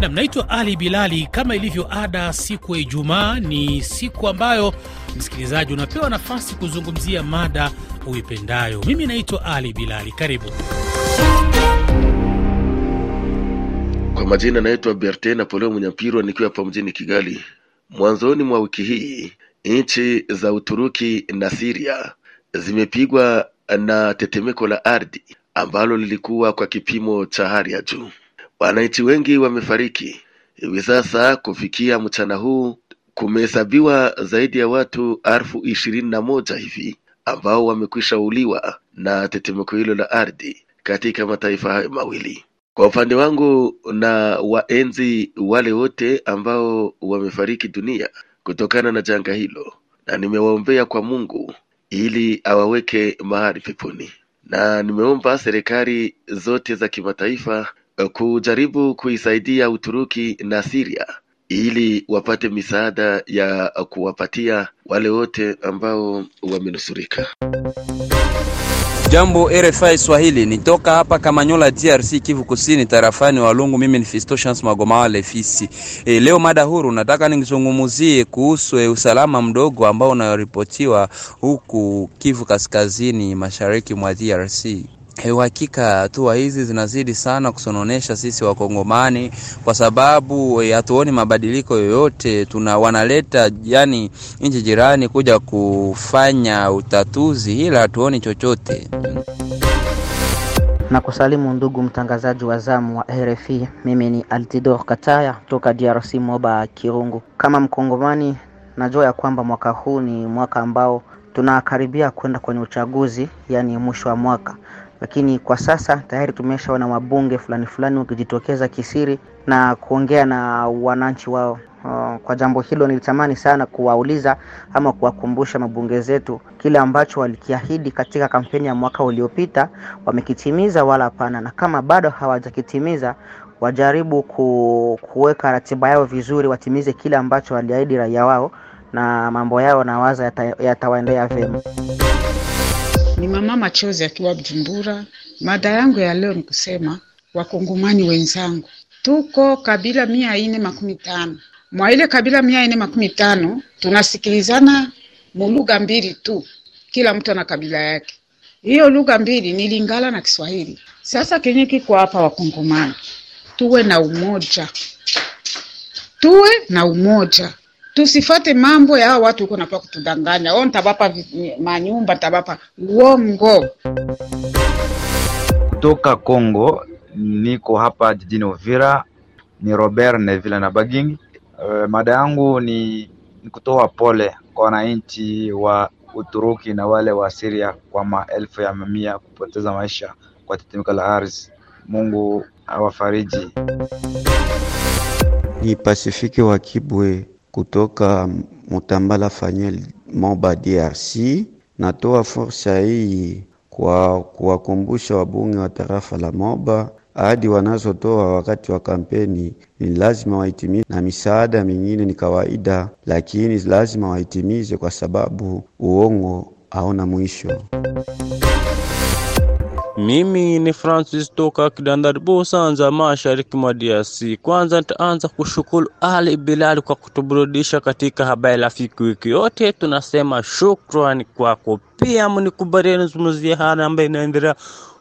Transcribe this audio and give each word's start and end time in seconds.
Nam, 0.00 0.12
naitwa 0.14 0.48
Ali 0.48 0.76
Bilali. 0.76 1.26
Kama 1.30 1.56
ilivyo 1.56 1.86
ada, 1.90 2.32
siku 2.32 2.74
ya 2.76 2.80
Ijumaa 2.80 3.40
ni 3.40 3.82
siku 3.82 4.28
ambayo 4.28 4.74
msikilizaji 5.16 5.72
unapewa 5.72 6.10
nafasi 6.10 6.54
kuzungumzia 6.54 7.22
mada 7.22 7.70
uipendayo. 8.06 8.82
Mimi 8.86 9.06
naitwa 9.06 9.44
Ali 9.44 9.72
Bilali, 9.72 10.12
karibu. 10.12 10.44
Kwa 14.14 14.26
majina 14.26 14.60
naitwa 14.60 14.94
Berte 14.94 15.34
Napoleo 15.34 15.70
Munyampirwa, 15.70 16.22
nikiwa 16.22 16.48
hapa 16.48 16.64
mjini 16.64 16.92
Kigali. 16.92 17.44
Mwanzoni 17.90 18.42
mwa 18.42 18.60
wiki 18.60 18.82
hii 18.82 19.32
nchi 19.64 20.24
za 20.28 20.52
Uturuki 20.52 21.24
na 21.32 21.50
Siria 21.50 22.12
zimepigwa 22.54 23.48
na 23.78 24.14
tetemeko 24.14 24.66
la 24.66 24.84
ardhi 24.84 25.22
ambalo 25.56 25.96
lilikuwa 25.96 26.52
kwa 26.52 26.66
kipimo 26.66 27.26
cha 27.26 27.48
hali 27.48 27.72
ya 27.72 27.82
juu. 27.82 28.10
Wananchi 28.60 29.02
wengi 29.02 29.38
wamefariki. 29.38 30.20
Hivi 30.54 30.82
sasa 30.82 31.36
kufikia 31.36 31.98
mchana 31.98 32.34
huu 32.34 32.78
kumehesabiwa 33.14 34.14
zaidi 34.22 34.58
ya 34.58 34.68
watu 34.68 35.20
elfu 35.24 35.66
ishirini 35.66 36.10
na 36.10 36.22
moja 36.22 36.56
hivi 36.56 36.96
ambao 37.24 37.66
wamekwisha 37.66 38.18
uliwa 38.18 38.78
na 38.94 39.28
tetemeko 39.28 39.76
hilo 39.76 39.94
la 39.94 40.10
ardhi 40.10 40.62
katika 40.82 41.26
mataifa 41.26 41.72
hayo 41.72 41.88
mawili. 41.90 42.44
Kwa 42.74 42.86
upande 42.86 43.14
wangu 43.14 43.76
na 43.92 44.38
waenzi 44.42 45.32
wale 45.36 45.72
wote 45.72 46.22
ambao 46.24 46.94
wamefariki 47.00 47.68
dunia 47.68 48.08
kutokana 48.44 48.92
na 48.92 49.02
janga 49.02 49.32
hilo, 49.34 49.72
na 50.06 50.16
nimewaombea 50.16 50.84
kwa 50.84 51.02
Mungu 51.02 51.54
ili 51.90 52.40
awaweke 52.44 53.16
mahali 53.24 53.60
peponi, 53.60 54.10
na 54.46 54.82
nimeomba 54.82 55.38
serikali 55.38 56.14
zote 56.28 56.74
za 56.74 56.88
kimataifa 56.88 57.68
kujaribu 58.12 58.94
kuisaidia 58.94 59.70
Uturuki 59.70 60.36
na 60.44 60.62
Syria 60.62 61.06
ili 61.48 62.04
wapate 62.08 62.48
misaada 62.48 63.22
ya 63.26 63.68
kuwapatia 63.68 64.68
wale 64.86 65.08
wote 65.08 65.56
ambao 65.62 66.24
wamenusurika. 66.42 67.26
Jambo 69.10 69.48
RFI 69.50 69.98
Swahili, 69.98 70.46
nitoka 70.46 70.92
hapa 70.94 71.18
Kamanyola, 71.18 71.70
DRC, 71.70 72.20
Kivu 72.22 72.44
Kusini, 72.44 72.86
tarafani 72.86 73.40
Walungu. 73.40 73.78
Mimi 73.78 73.98
ni 73.98 74.04
Fisto 74.04 74.36
Chance 74.36 74.66
Magomawale 74.66 75.22
Fisi. 75.22 75.68
E, 76.04 76.20
leo 76.20 76.38
mada 76.38 76.62
huru 76.62 76.92
nataka 76.92 77.28
nizungumuzie 77.28 78.24
kuhusu 78.24 78.78
e, 78.78 78.88
usalama 78.88 79.42
mdogo 79.42 79.86
ambao 79.86 80.10
unaripotiwa 80.10 81.08
huku 81.40 82.10
Kivu 82.18 82.44
Kaskazini, 82.44 83.34
mashariki 83.34 83.94
mwa 83.94 84.14
DRC. 84.14 84.64
Uhakika 85.24 85.96
hatua 85.96 86.34
hizi 86.34 86.64
zinazidi 86.64 87.14
sana 87.14 87.52
kusononesha 87.52 88.16
sisi 88.16 88.44
Wakongomani 88.44 89.32
kwa 89.64 89.74
sababu 89.74 90.56
hatuoni 90.74 91.10
e, 91.10 91.12
mabadiliko 91.12 91.76
yoyote. 91.76 92.46
Tuna 92.46 92.78
wanaleta 92.78 93.50
yani 93.64 94.10
nchi 94.40 94.62
jirani 94.62 95.08
kuja 95.08 95.38
kufanya 95.38 96.72
utatuzi, 96.72 97.66
ila 97.66 97.80
hatuoni 97.80 98.20
chochote. 98.20 98.88
Na 100.90 101.00
kusalimu 101.00 101.54
ndugu 101.54 101.82
mtangazaji 101.82 102.44
wa 102.44 102.58
zamu 102.58 102.98
wa 102.98 103.04
RFI, 103.24 103.68
mimi 103.84 104.10
ni 104.10 104.24
Altidor 104.30 104.84
Kataya 104.84 105.34
toka 105.48 105.74
DRC, 105.74 106.14
Moba 106.14 106.66
Kirungu. 106.66 107.22
Kama 107.36 107.60
Mkongomani, 107.60 108.36
najua 108.76 109.04
ya 109.04 109.12
kwamba 109.12 109.44
mwaka 109.44 109.70
huu 109.70 110.00
ni 110.00 110.26
mwaka 110.26 110.60
ambao 110.60 111.02
tunakaribia 111.32 112.10
kwenda 112.10 112.38
kwenye 112.38 112.60
uchaguzi, 112.60 113.28
yani 113.48 113.78
mwisho 113.78 114.08
wa 114.08 114.16
mwaka 114.16 114.56
lakini 115.00 115.38
kwa 115.38 115.56
sasa 115.56 115.96
tayari 115.96 116.32
tumeshaona 116.32 116.86
wabunge 116.86 117.38
fulani 117.38 117.66
fulani 117.66 117.98
wakijitokeza 117.98 118.68
kisiri 118.68 119.18
na 119.46 119.74
kuongea 119.74 120.26
na 120.26 120.68
wananchi 120.68 121.30
wao. 121.30 121.58
Uh, 121.84 122.16
kwa 122.16 122.36
jambo 122.36 122.60
hilo 122.60 122.86
nilitamani 122.86 123.36
sana 123.36 123.66
kuwauliza 123.66 124.36
ama 124.74 124.92
kuwakumbusha 124.92 125.58
mabunge 125.58 126.00
zetu 126.00 126.40
kile 126.58 126.78
ambacho 126.78 127.20
walikiahidi 127.20 127.90
katika 127.90 128.28
kampeni 128.28 128.66
ya 128.66 128.74
mwaka 128.74 129.04
uliopita, 129.04 129.68
wamekitimiza 130.06 130.84
wala 130.84 131.04
hapana, 131.04 131.40
na 131.40 131.50
kama 131.50 131.82
bado 131.82 132.10
hawajakitimiza 132.10 133.14
wajaribu 133.60 134.22
ku, 134.22 134.98
kuweka 135.02 135.52
ratiba 135.52 135.88
yao 135.90 136.04
vizuri, 136.04 136.48
watimize 136.48 136.92
kile 136.92 137.16
ambacho 137.16 137.54
waliahidi 137.54 137.96
raia 137.96 138.26
wao, 138.26 138.50
na 138.92 139.30
mambo 139.30 139.60
yao 139.60 139.84
nawaza 139.84 140.32
yatawaendea 140.58 141.14
yata 141.22 141.34
vyema. 141.34 141.60
Ni 143.16 143.28
mama 143.28 143.56
Machozi 143.56 144.04
akiwa 144.04 144.34
Bujumbura. 144.34 145.04
Mada 145.40 145.68
yangu 145.70 145.98
ya 146.00 146.14
leo 146.14 146.34
ni 146.34 146.42
kusema 146.42 147.00
wakongomani 147.34 148.02
wenzangu, 148.02 148.68
tuko 149.02 149.56
kabila 149.56 150.06
mia 150.06 150.36
ine 150.36 150.58
makumi 150.58 150.94
tano 150.94 151.38
mwa 151.72 151.92
ile 151.92 152.06
kabila 152.06 152.42
mia 152.42 152.64
ine 152.64 152.76
makumi 152.76 153.08
tano 153.08 153.62
tunasikilizana 153.80 154.92
mulugha 155.34 155.80
mbili 155.80 156.14
tu, 156.14 156.46
kila 156.90 157.14
mtu 157.14 157.30
ana 157.30 157.44
kabila 157.44 157.78
yake. 157.78 158.14
Hiyo 158.62 158.90
lugha 158.90 159.18
mbili 159.18 159.52
ni 159.52 159.68
Lingala 159.68 160.10
na 160.10 160.20
Kiswahili. 160.20 160.78
Sasa 161.02 161.40
kenye 161.40 161.66
kiko 161.66 161.96
hapa, 161.96 162.22
wakongomani 162.22 162.94
tuwe 163.56 163.82
na 163.82 164.00
umoja, 164.00 164.68
tuwe 166.20 166.48
na 166.68 166.86
umoja 166.86 167.54
tusifate 167.96 168.54
mambo 168.54 168.98
ya 168.98 169.08
hao 169.10 169.22
watu 169.22 169.44
uko 169.44 169.56
napa 169.56 169.78
kutudanganya. 169.78 170.54
O, 170.54 170.64
ntabapa 170.64 171.12
manyumba, 171.60 172.14
ntabapa 172.14 172.58
uongo. 172.78 173.66
Kutoka 175.70 176.16
Kongo, 176.16 176.86
niko 177.14 177.76
hapa 177.78 178.14
jijini 178.14 178.44
Uvira, 178.44 179.04
ni 179.60 179.76
Robert 179.76 180.20
Neville 180.20 180.58
na 180.58 180.70
Bagingi. 180.70 181.18
Uh, 181.58 181.88
mada 181.88 182.12
yangu 182.12 182.60
ni, 182.60 183.10
ni 183.44 183.50
kutoa 183.50 183.88
pole 183.88 184.34
kwa 184.54 184.64
wananchi 184.64 185.52
wa 185.52 185.90
Uturuki 186.14 186.74
na 186.74 186.86
wale 186.86 187.10
wa 187.12 187.30
Syria 187.30 187.74
kwa 187.90 188.04
maelfu 188.04 188.62
ya 188.62 188.74
mamia 188.74 189.18
kupoteza 189.18 189.72
maisha 189.72 190.12
kwa 190.46 190.56
tetemeko 190.56 190.92
la 190.92 191.04
ardhi. 191.04 191.48
Mungu 191.88 192.44
awafariji. 192.66 193.48
Ni 195.62 195.76
Pasifiki 195.76 196.42
wa 196.42 196.58
Kibwe 196.58 197.26
kutoka 197.56 198.28
Mutambala 198.70 199.30
Fanyel 199.30 199.80
Moba 200.14 200.56
DRC. 200.56 201.16
Natoa 201.78 202.24
fursa 202.24 202.80
hii 202.80 203.42
kwa 203.70 204.22
kuwakumbusha 204.22 205.16
wabunge 205.16 205.58
wa 205.58 205.68
tarafa 205.68 206.18
la 206.18 206.32
Moba 206.32 206.90
ahadi 207.14 207.48
wanazotoa 207.48 208.34
wakati 208.34 208.72
wa 208.72 208.80
kampeni 208.80 209.54
ni 209.80 209.86
lazima 209.88 210.38
waitimize, 210.38 210.84
na 210.88 211.02
misaada 211.02 211.64
mingine 211.64 212.04
ni 212.04 212.14
kawaida, 212.14 212.88
lakini 213.06 213.58
lazima 213.58 214.08
waitimize 214.08 214.76
kwa 214.76 214.90
sababu 214.90 215.62
uongo 215.80 216.52
haona 216.70 217.06
mwisho. 217.06 217.62
Mimi 219.96 220.58
ni 220.58 220.72
Francis 220.72 221.30
toka 221.34 221.70
Kidandari 221.70 222.20
Busanza, 222.20 222.90
mashariki 222.90 223.56
mwa 223.56 223.74
DRC. 223.74 224.36
Kwanza 224.42 224.78
nitaanza 224.80 225.28
kushukuru 225.28 225.90
Ali 226.00 226.36
Bilali 226.36 226.80
kwa 226.80 226.94
kutuburudisha 226.96 227.80
katika 227.80 228.26
habari 228.26 228.62
rafiki 228.62 229.02
wiki 229.02 229.28
yote. 229.28 229.72
Tunasema 229.72 230.42
shukrani 230.42 231.24
kwako. 231.24 231.80
Pia 231.96 232.28
mnikubalie 232.28 232.96
nizungumzie 232.96 233.54
hali 233.54 233.82
ambayo 233.82 234.08
inaendelea 234.08 234.54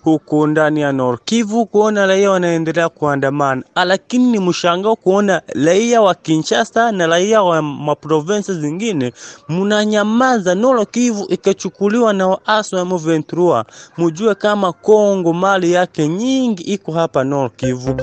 huku 0.06 0.48
ndani 0.48 0.82
ya 0.82 0.92
Nord 0.92 1.20
Kivu, 1.26 1.66
kuona 1.66 2.06
raia 2.06 2.32
wanaendelea 2.32 2.90
kuandamana, 2.90 3.64
lakini 3.86 4.32
ni 4.32 4.40
mshangao 4.40 4.96
kuona 4.96 5.42
raia 5.48 6.02
wa 6.02 6.16
Kinshasa 6.16 6.92
na 6.92 7.08
raia 7.08 7.44
wa 7.44 7.62
maprovensi 7.62 8.54
zingine 8.54 9.14
mnanyamaza. 9.50 10.56
Nord 10.56 10.88
Kivu 10.92 11.26
ikachukuliwa 11.30 12.14
na 12.14 12.28
waasi 12.28 12.76
wa 12.76 12.82
M23. 12.84 13.64
Mujue 13.98 14.36
kama 14.36 14.74
Kongo 14.74 15.34
mali 15.34 15.72
yake 15.72 16.08
nyingi 16.08 16.64
iko 16.64 16.92
hapa 16.92 17.24
Nord 17.24 17.52
Kivu. 17.56 17.96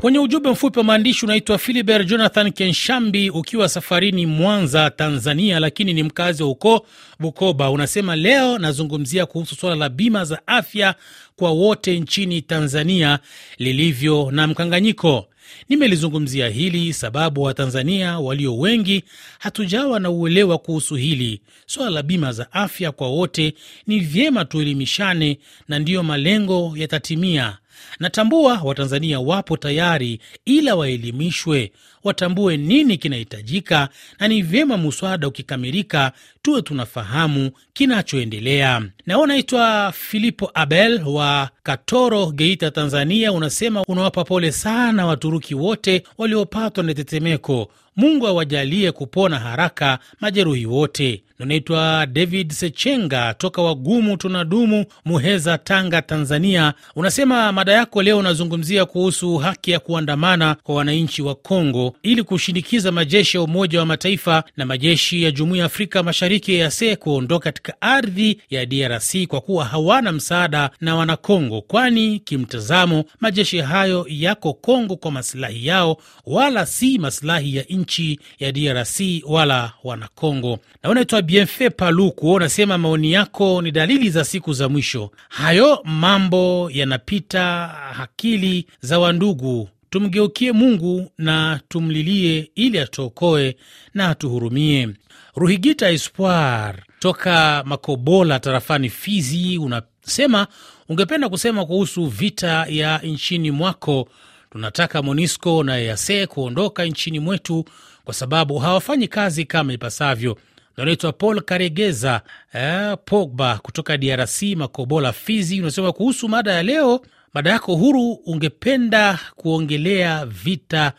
Kwenye 0.00 0.18
ujumbe 0.18 0.50
mfupi 0.50 0.78
wa 0.78 0.84
maandishi 0.84 1.24
unaitwa 1.24 1.58
Philibert 1.58 2.08
Jonathan 2.08 2.52
Kenshambi, 2.52 3.30
ukiwa 3.30 3.68
safarini 3.68 4.26
Mwanza, 4.26 4.90
Tanzania, 4.90 5.60
lakini 5.60 5.92
ni 5.92 6.02
mkazi 6.02 6.42
wa 6.42 6.48
huko 6.48 6.86
Bukoba. 7.18 7.70
Unasema 7.70 8.16
leo 8.16 8.58
nazungumzia 8.58 9.26
kuhusu 9.26 9.54
suala 9.54 9.76
la 9.76 9.88
bima 9.88 10.24
za 10.24 10.46
afya 10.46 10.94
kwa 11.36 11.50
wote 11.50 12.00
nchini 12.00 12.42
Tanzania 12.42 13.18
lilivyo 13.58 14.30
na 14.30 14.46
mkanganyiko. 14.46 15.26
Nimelizungumzia 15.68 16.48
hili 16.48 16.92
sababu 16.92 17.42
Watanzania 17.42 18.18
walio 18.18 18.58
wengi 18.58 19.04
hatujawa 19.38 20.00
na 20.00 20.10
uelewa 20.10 20.58
kuhusu 20.58 20.94
hili 20.94 21.40
suala 21.66 21.90
la 21.90 22.02
bima 22.02 22.32
za 22.32 22.52
afya 22.52 22.92
kwa 22.92 23.08
wote. 23.08 23.54
Ni 23.86 23.98
vyema 24.00 24.44
tuelimishane, 24.44 25.38
na 25.68 25.78
ndiyo 25.78 26.02
malengo 26.02 26.72
yatatimia. 26.76 27.58
Natambua 27.98 28.60
Watanzania 28.64 29.20
wapo 29.20 29.56
tayari, 29.56 30.20
ila 30.44 30.74
waelimishwe, 30.74 31.72
watambue 32.04 32.56
nini 32.56 32.96
kinahitajika, 32.98 33.88
na 34.18 34.28
ni 34.28 34.42
vyema 34.42 34.76
muswada 34.76 35.28
ukikamilika 35.28 36.12
tuwe 36.42 36.62
tunafahamu 36.62 37.50
kinachoendelea. 37.72 38.82
Nao 39.06 39.20
unaitwa 39.20 39.92
Filipo 39.92 40.50
Abel 40.54 41.02
wa 41.06 41.50
Katoro, 41.62 42.26
Geita, 42.30 42.70
Tanzania. 42.70 43.32
Unasema 43.32 43.82
unawapa 43.88 44.24
pole 44.24 44.52
sana 44.52 45.06
Waturuki 45.06 45.54
wote 45.54 46.02
waliopatwa 46.18 46.84
na 46.84 46.94
tetemeko. 46.94 47.68
Mungu 47.96 48.26
awajalie 48.26 48.92
kupona 48.92 49.38
haraka 49.38 49.98
majeruhi 50.20 50.66
wote. 50.66 51.22
Unaitwa 51.40 52.06
David 52.06 52.52
Sechenga 52.52 53.34
toka 53.34 53.62
Wagumu 53.62 54.16
Tunadumu, 54.16 54.84
Muheza, 55.04 55.58
Tanga, 55.58 56.02
Tanzania. 56.02 56.74
Unasema 56.96 57.52
mada 57.52 57.72
yako 57.72 58.02
leo 58.02 58.18
unazungumzia 58.18 58.84
kuhusu 58.84 59.36
haki 59.38 59.70
ya 59.70 59.78
kuandamana 59.78 60.56
kwa 60.62 60.74
wananchi 60.74 61.22
wa 61.22 61.34
Kongo 61.34 61.89
ili 62.02 62.22
kushinikiza 62.22 62.92
majeshi 62.92 63.36
ya 63.36 63.42
Umoja 63.42 63.78
wa 63.80 63.86
Mataifa 63.86 64.44
na 64.56 64.66
majeshi 64.66 65.22
ya 65.22 65.30
Jumuiya 65.30 65.60
ya 65.62 65.66
Afrika 65.66 66.02
Mashariki 66.02 66.52
EAC 66.54 66.96
kuondoka 66.98 67.44
katika 67.44 67.80
ardhi 67.80 68.40
ya 68.50 68.66
DRC 68.66 69.26
kwa 69.28 69.40
kuwa 69.40 69.64
hawana 69.64 70.12
msaada 70.12 70.70
na 70.80 70.96
Wanakongo, 70.96 71.60
kwani 71.62 72.18
kimtazamo 72.18 73.04
majeshi 73.20 73.58
hayo 73.58 74.06
yako 74.08 74.52
Kongo 74.52 74.96
kwa 74.96 75.10
masilahi 75.12 75.66
yao, 75.66 75.96
wala 76.26 76.66
si 76.66 76.98
masilahi 76.98 77.56
ya 77.56 77.62
nchi 77.68 78.20
ya 78.38 78.52
DRC 78.52 79.00
wala 79.26 79.72
Wanakongo. 79.84 80.58
Na 80.82 80.90
unaitwa 80.90 81.22
Bienfait 81.22 81.76
Paluku, 81.76 82.32
unasema 82.32 82.78
maoni 82.78 83.12
yako 83.12 83.62
ni 83.62 83.70
dalili 83.70 84.10
za 84.10 84.24
siku 84.24 84.52
za 84.52 84.68
mwisho. 84.68 85.10
Hayo 85.28 85.80
mambo 85.84 86.70
yanapita 86.74 87.70
akili 88.00 88.66
za 88.80 88.98
wandugu. 88.98 89.68
Tumgeukie 89.90 90.52
Mungu 90.52 91.10
na 91.18 91.60
tumlilie 91.68 92.50
ili 92.54 92.78
atuokoe 92.78 93.56
na 93.94 94.08
atuhurumie. 94.08 94.88
Ruhigita 95.36 95.88
Espoir 95.90 96.74
toka 96.98 97.62
Makobola 97.66 98.40
tarafani 98.40 98.90
Fizi 98.90 99.58
unasema 99.58 100.46
ungependa 100.88 101.28
kusema 101.28 101.66
kuhusu 101.66 102.06
vita 102.06 102.66
ya 102.68 102.98
nchini 102.98 103.50
mwako. 103.50 104.08
Tunataka 104.50 105.02
MONUSCO 105.02 105.62
na 105.64 105.78
EAC 105.80 106.26
kuondoka 106.28 106.84
nchini 106.84 107.18
mwetu 107.20 107.64
kwa 108.04 108.14
sababu 108.14 108.58
hawafanyi 108.58 109.08
kazi 109.08 109.44
kama 109.44 109.72
ipasavyo. 109.72 110.36
Naitwa 110.76 111.12
Paul 111.12 111.42
Karegeza 111.42 112.20
eh, 112.54 112.96
Pogba 113.04 113.58
kutoka 113.58 113.96
DRC 113.98 114.42
Makobola 114.42 115.12
Fizi, 115.12 115.60
unasema 115.60 115.92
kuhusu 115.92 116.28
mada 116.28 116.52
ya 116.52 116.62
leo. 116.62 117.00
Mada 117.34 117.50
yako 117.50 117.74
huru, 117.76 118.12
ungependa 118.12 119.18
kuongelea 119.36 120.26
vita 120.26 120.92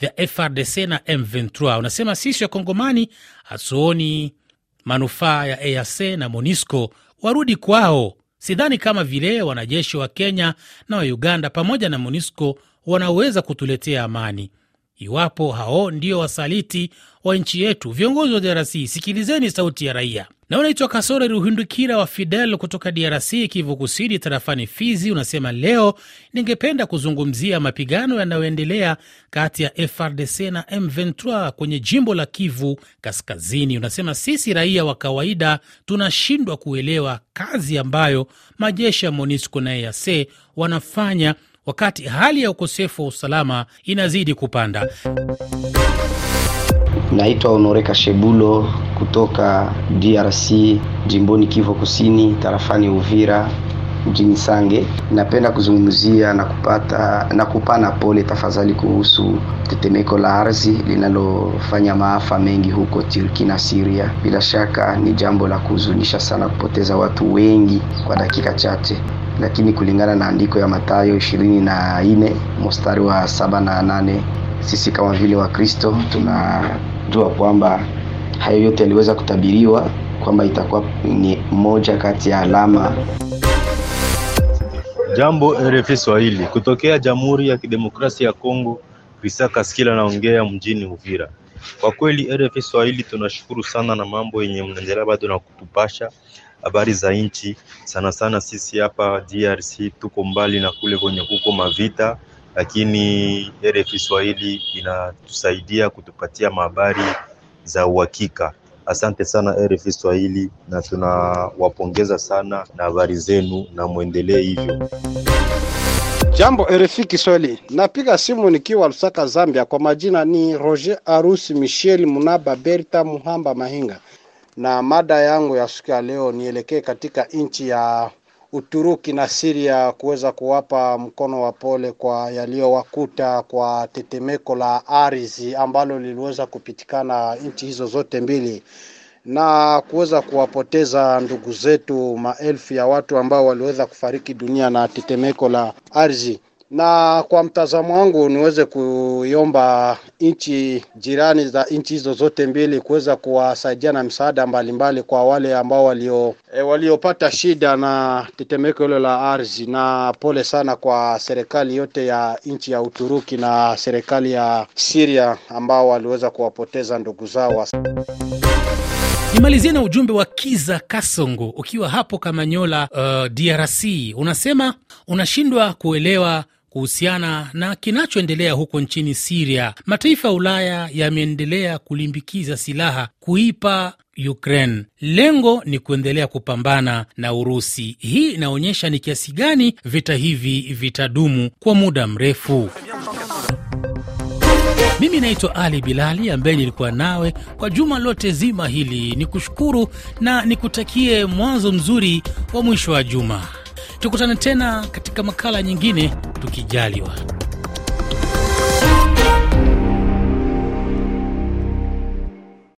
vya 0.00 0.28
FRDC 0.28 0.76
na 0.76 0.96
M23. 0.98 1.78
Unasema 1.78 2.16
sisi 2.16 2.44
wakongomani 2.44 3.08
hatuoni 3.44 4.34
manufaa 4.84 5.46
ya 5.46 5.64
EAC 5.66 6.00
na 6.00 6.28
MONUSCO 6.28 6.90
warudi 7.22 7.56
kwao. 7.56 8.14
Sidhani 8.38 8.78
kama 8.78 9.04
vile 9.04 9.42
wanajeshi 9.42 9.96
wa 9.96 10.08
Kenya 10.08 10.54
na 10.88 10.96
wa 10.96 11.02
Uganda 11.02 11.50
pamoja 11.50 11.88
na 11.88 11.98
MONUSCO 11.98 12.58
wanaweza 12.86 13.42
kutuletea 13.42 14.04
amani 14.04 14.50
iwapo 14.98 15.52
hao 15.52 15.90
ndio 15.90 16.18
wasaliti 16.18 16.90
wa 17.24 17.36
nchi 17.36 17.62
yetu. 17.62 17.90
Viongozi 17.90 18.32
wa 18.34 18.40
DRC, 18.40 18.70
sikilizeni 18.86 19.50
sauti 19.50 19.86
ya 19.86 19.92
raia. 19.92 20.26
Na 20.50 20.58
unaitwa 20.58 20.88
Kasore 20.88 21.28
Ruhindukira 21.28 21.98
wa 21.98 22.06
Fidel 22.06 22.56
kutoka 22.56 22.92
DRC, 22.92 23.30
Kivu 23.48 23.76
Kusini, 23.76 24.18
tarafani 24.18 24.66
Fizi, 24.66 25.12
unasema 25.12 25.52
leo 25.52 25.94
ningependa 26.32 26.86
kuzungumzia 26.86 27.60
mapigano 27.60 28.18
yanayoendelea 28.18 28.96
kati 29.30 29.62
ya 29.62 29.88
FRDC 29.88 30.40
na 30.40 30.62
M23 30.62 31.50
kwenye 31.50 31.80
jimbo 31.80 32.14
la 32.14 32.26
Kivu 32.26 32.80
Kaskazini. 33.00 33.78
Unasema 33.78 34.14
sisi 34.14 34.52
raia 34.54 34.84
wa 34.84 34.94
kawaida 34.94 35.58
tunashindwa 35.86 36.56
kuelewa 36.56 37.20
kazi 37.32 37.78
ambayo 37.78 38.26
majeshi 38.58 39.04
ya 39.06 39.12
MONUSCO 39.12 39.60
na 39.60 39.76
EAC 39.76 40.28
wanafanya 40.56 41.34
wakati 41.66 42.02
hali 42.04 42.42
ya 42.42 42.50
ukosefu 42.50 43.02
wa 43.02 43.08
usalama 43.08 43.66
inazidi 43.84 44.34
kupanda. 44.34 44.88
Naitwa 47.12 47.50
Honoreka 47.50 47.88
Kashebulo 47.88 48.68
kutoka 48.98 49.72
DRC 49.98 50.50
jimboni 51.06 51.46
Kivu 51.46 51.74
Kusini 51.74 52.34
tarafani 52.34 52.88
Uvira 52.88 53.50
mjini 54.06 54.36
Sange. 54.36 54.86
Napenda 55.10 55.50
kuzungumzia 55.50 56.32
na 56.34 56.44
kupata 56.44 57.28
na 57.34 57.46
kupana 57.46 57.90
pole 57.90 58.22
tafadhali 58.22 58.74
kuhusu 58.74 59.38
tetemeko 59.68 60.18
la 60.18 60.34
ardhi 60.34 60.70
linalofanya 60.70 61.94
maafa 61.96 62.38
mengi 62.38 62.70
huko 62.70 63.02
Turki 63.02 63.44
na 63.44 63.58
Syria. 63.58 64.10
Bila 64.22 64.40
shaka 64.40 64.96
ni 64.96 65.12
jambo 65.12 65.48
la 65.48 65.58
kuhuzunisha 65.58 66.20
sana 66.20 66.48
kupoteza 66.48 66.96
watu 66.96 67.34
wengi 67.34 67.82
kwa 68.06 68.16
dakika 68.16 68.54
chache 68.54 68.96
lakini 69.40 69.72
kulingana 69.72 70.14
na 70.14 70.26
andiko 70.28 70.58
ya 70.58 70.68
Mathayo 70.68 71.16
ishirini 71.16 71.60
na 71.60 72.02
nne 72.02 72.32
mstari 72.66 73.00
wa 73.00 73.28
saba 73.28 73.60
na 73.60 73.82
nane 73.82 74.22
sisi 74.60 74.92
kama 74.92 75.12
vile 75.12 75.36
Wakristo 75.36 75.96
tunajua 76.12 77.30
kwamba 77.36 77.80
hayo 78.38 78.58
yote 78.62 78.82
yaliweza 78.82 79.14
kutabiriwa 79.14 79.90
kwamba 80.24 80.44
itakuwa 80.44 80.84
ni 81.04 81.36
moja 81.50 81.96
kati 81.96 82.30
ya 82.30 82.40
alama. 82.40 82.96
Jambo 85.16 85.54
RFI 85.70 85.96
Swahili 85.96 86.46
kutokea 86.46 86.98
Jamhuri 86.98 87.48
ya 87.48 87.58
Kidemokrasia 87.58 88.26
ya 88.26 88.32
Kongo, 88.32 88.80
Krista 89.20 89.48
Kaskila 89.48 89.94
naongea 89.96 90.44
mjini 90.44 90.84
Uvira. 90.86 91.28
Kwa 91.80 91.92
kweli 91.92 92.36
RFI 92.36 92.62
Swahili 92.62 93.02
tunashukuru 93.02 93.62
sana 93.64 93.94
na 93.96 94.04
mambo 94.04 94.42
yenye 94.42 94.62
mnaendelea 94.62 95.04
bado 95.04 95.28
na 95.28 95.38
kutupasha 95.38 96.10
habari 96.62 96.92
za 96.92 97.12
nchi. 97.12 97.56
Sana 97.84 98.12
sana 98.12 98.40
sisi 98.40 98.78
hapa 98.78 99.20
DRC 99.20 99.92
tuko 100.00 100.24
mbali 100.24 100.60
na 100.60 100.72
kule 100.72 100.98
kwenye 100.98 101.20
kuko 101.24 101.52
mavita, 101.52 102.16
lakini 102.56 103.52
RFI 103.64 103.98
Swahili 103.98 104.54
inatusaidia 104.74 105.90
kutupatia 105.90 106.50
mahabari 106.50 107.02
za 107.64 107.86
uhakika. 107.86 108.52
Asante 108.86 109.24
sana 109.24 109.52
RFI 109.66 109.92
Swahili, 109.92 110.50
na 110.68 110.82
tunawapongeza 110.82 112.18
sana 112.18 112.66
na 112.76 112.84
habari 112.84 113.16
zenu, 113.16 113.66
na 113.74 113.86
mwendelee 113.86 114.40
hivyo. 114.42 114.88
Jambo 116.38 116.64
RFI 116.64 117.04
Kiswahili, 117.04 117.58
napiga 117.70 118.18
simu 118.18 118.50
nikiwa 118.50 118.86
Lusaka, 118.86 119.26
Zambia. 119.26 119.64
Kwa 119.64 119.78
majina 119.78 120.24
ni 120.24 120.58
Roger 120.58 120.98
Arusi 121.04 121.54
Michel 121.54 122.06
Munaba 122.06 122.56
Berta 122.56 123.04
Muhamba 123.04 123.54
Mahinga 123.54 124.00
na 124.56 124.82
mada 124.82 125.20
yangu 125.20 125.56
ya 125.56 125.68
siku 125.68 125.90
ya 125.90 126.02
leo 126.02 126.32
nielekee 126.32 126.80
katika 126.80 127.24
nchi 127.24 127.68
ya 127.68 128.10
Uturuki 128.54 129.12
na 129.12 129.28
Siria 129.28 129.92
kuweza 129.92 130.32
kuwapa 130.32 130.98
mkono 130.98 131.42
wa 131.42 131.52
pole 131.52 131.92
kwa 131.92 132.30
yaliyowakuta 132.30 133.42
kwa 133.42 133.88
tetemeko 133.92 134.54
la 134.54 134.86
ardhi 134.86 135.54
ambalo 135.56 135.98
liliweza 135.98 136.46
kupitikana 136.46 137.34
nchi 137.34 137.66
hizo 137.66 137.86
zote 137.86 138.20
mbili. 138.20 138.62
Na 139.24 139.82
kuweza 139.90 140.22
kuwapoteza 140.22 141.20
ndugu 141.20 141.52
zetu, 141.52 142.16
maelfu 142.18 142.74
ya 142.74 142.86
watu 142.86 143.18
ambao 143.18 143.46
waliweza 143.46 143.86
kufariki 143.86 144.34
dunia 144.34 144.70
na 144.70 144.88
tetemeko 144.88 145.48
la 145.48 145.72
ardhi 145.92 146.40
na 146.72 147.22
kwa 147.28 147.42
mtazamo 147.42 147.98
wangu 148.00 148.28
niweze 148.28 148.64
kuiomba 148.64 149.98
nchi 150.20 150.84
jirani 150.96 151.46
za 151.46 151.64
nchi 151.70 151.94
hizo 151.94 152.12
zote 152.12 152.46
mbili 152.46 152.80
kuweza 152.80 153.16
kuwasaidia 153.16 153.92
na 153.92 154.02
msaada 154.04 154.46
mbalimbali 154.46 155.02
kwa 155.02 155.24
wale 155.24 155.56
ambao 155.56 155.84
walio 155.84 156.34
e, 156.56 156.60
waliopata 156.62 157.30
shida 157.30 157.76
na 157.76 158.26
tetemeko 158.36 158.82
hilo 158.82 158.98
la 158.98 159.20
ardhi, 159.32 159.66
na 159.66 160.14
pole 160.20 160.44
sana 160.44 160.76
kwa 160.76 161.18
serikali 161.20 161.76
yote 161.76 162.06
ya 162.06 162.38
nchi 162.46 162.72
ya 162.72 162.82
Uturuki 162.82 163.36
na 163.36 163.76
serikali 163.76 164.32
ya 164.32 164.66
Syria 164.74 165.38
ambao 165.48 165.88
waliweza 165.88 166.30
kuwapoteza 166.30 166.98
ndugu 166.98 167.26
zao. 167.26 167.66
Nimalizie 169.34 169.72
na 169.72 169.82
ujumbe 169.82 170.12
wa 170.12 170.24
Kiza 170.24 170.80
Kasongo 170.86 171.48
ukiwa 171.48 171.88
hapo 171.88 172.18
Kamanyola, 172.18 172.88
uh, 172.92 173.28
DRC. 173.32 173.84
Unasema 174.16 174.74
unashindwa 175.08 175.72
kuelewa 175.72 176.44
kuhusiana 176.72 177.50
na 177.52 177.76
kinachoendelea 177.76 178.52
huko 178.52 178.80
nchini 178.80 179.14
Siria. 179.14 179.74
Mataifa 179.86 180.28
ya 180.28 180.34
Ulaya 180.34 180.88
yameendelea 180.94 181.78
kulimbikiza 181.78 182.56
silaha 182.56 183.08
kuipa 183.20 183.92
Ukraine. 184.30 184.84
Lengo 185.00 185.62
ni 185.64 185.78
kuendelea 185.78 186.26
kupambana 186.26 187.06
na 187.16 187.34
Urusi. 187.34 187.96
Hii 187.98 188.30
inaonyesha 188.30 188.90
ni 188.90 188.98
kiasi 188.98 189.32
gani 189.32 189.74
vita 189.84 190.14
hivi 190.14 190.60
vitadumu 190.60 191.50
kwa 191.60 191.74
muda 191.74 192.06
mrefu. 192.06 192.70
Mimi 195.00 195.20
naitwa 195.20 195.54
Ali 195.54 195.80
Bilali 195.82 196.30
ambaye 196.30 196.56
nilikuwa 196.56 196.90
nawe 196.92 197.34
kwa 197.56 197.70
juma 197.70 197.98
lote 197.98 198.30
zima 198.32 198.68
hili. 198.68 199.16
Ni 199.16 199.26
kushukuru 199.26 199.88
na 200.20 200.44
nikutakie 200.44 201.24
mwanzo 201.24 201.72
mzuri 201.72 202.22
wa 202.52 202.62
mwisho 202.62 202.92
wa 202.92 203.04
juma. 203.04 203.48
Tukutane 204.02 204.36
tena 204.36 204.86
katika 204.90 205.22
makala 205.22 205.62
nyingine 205.62 206.14
tukijaliwa. 206.40 207.14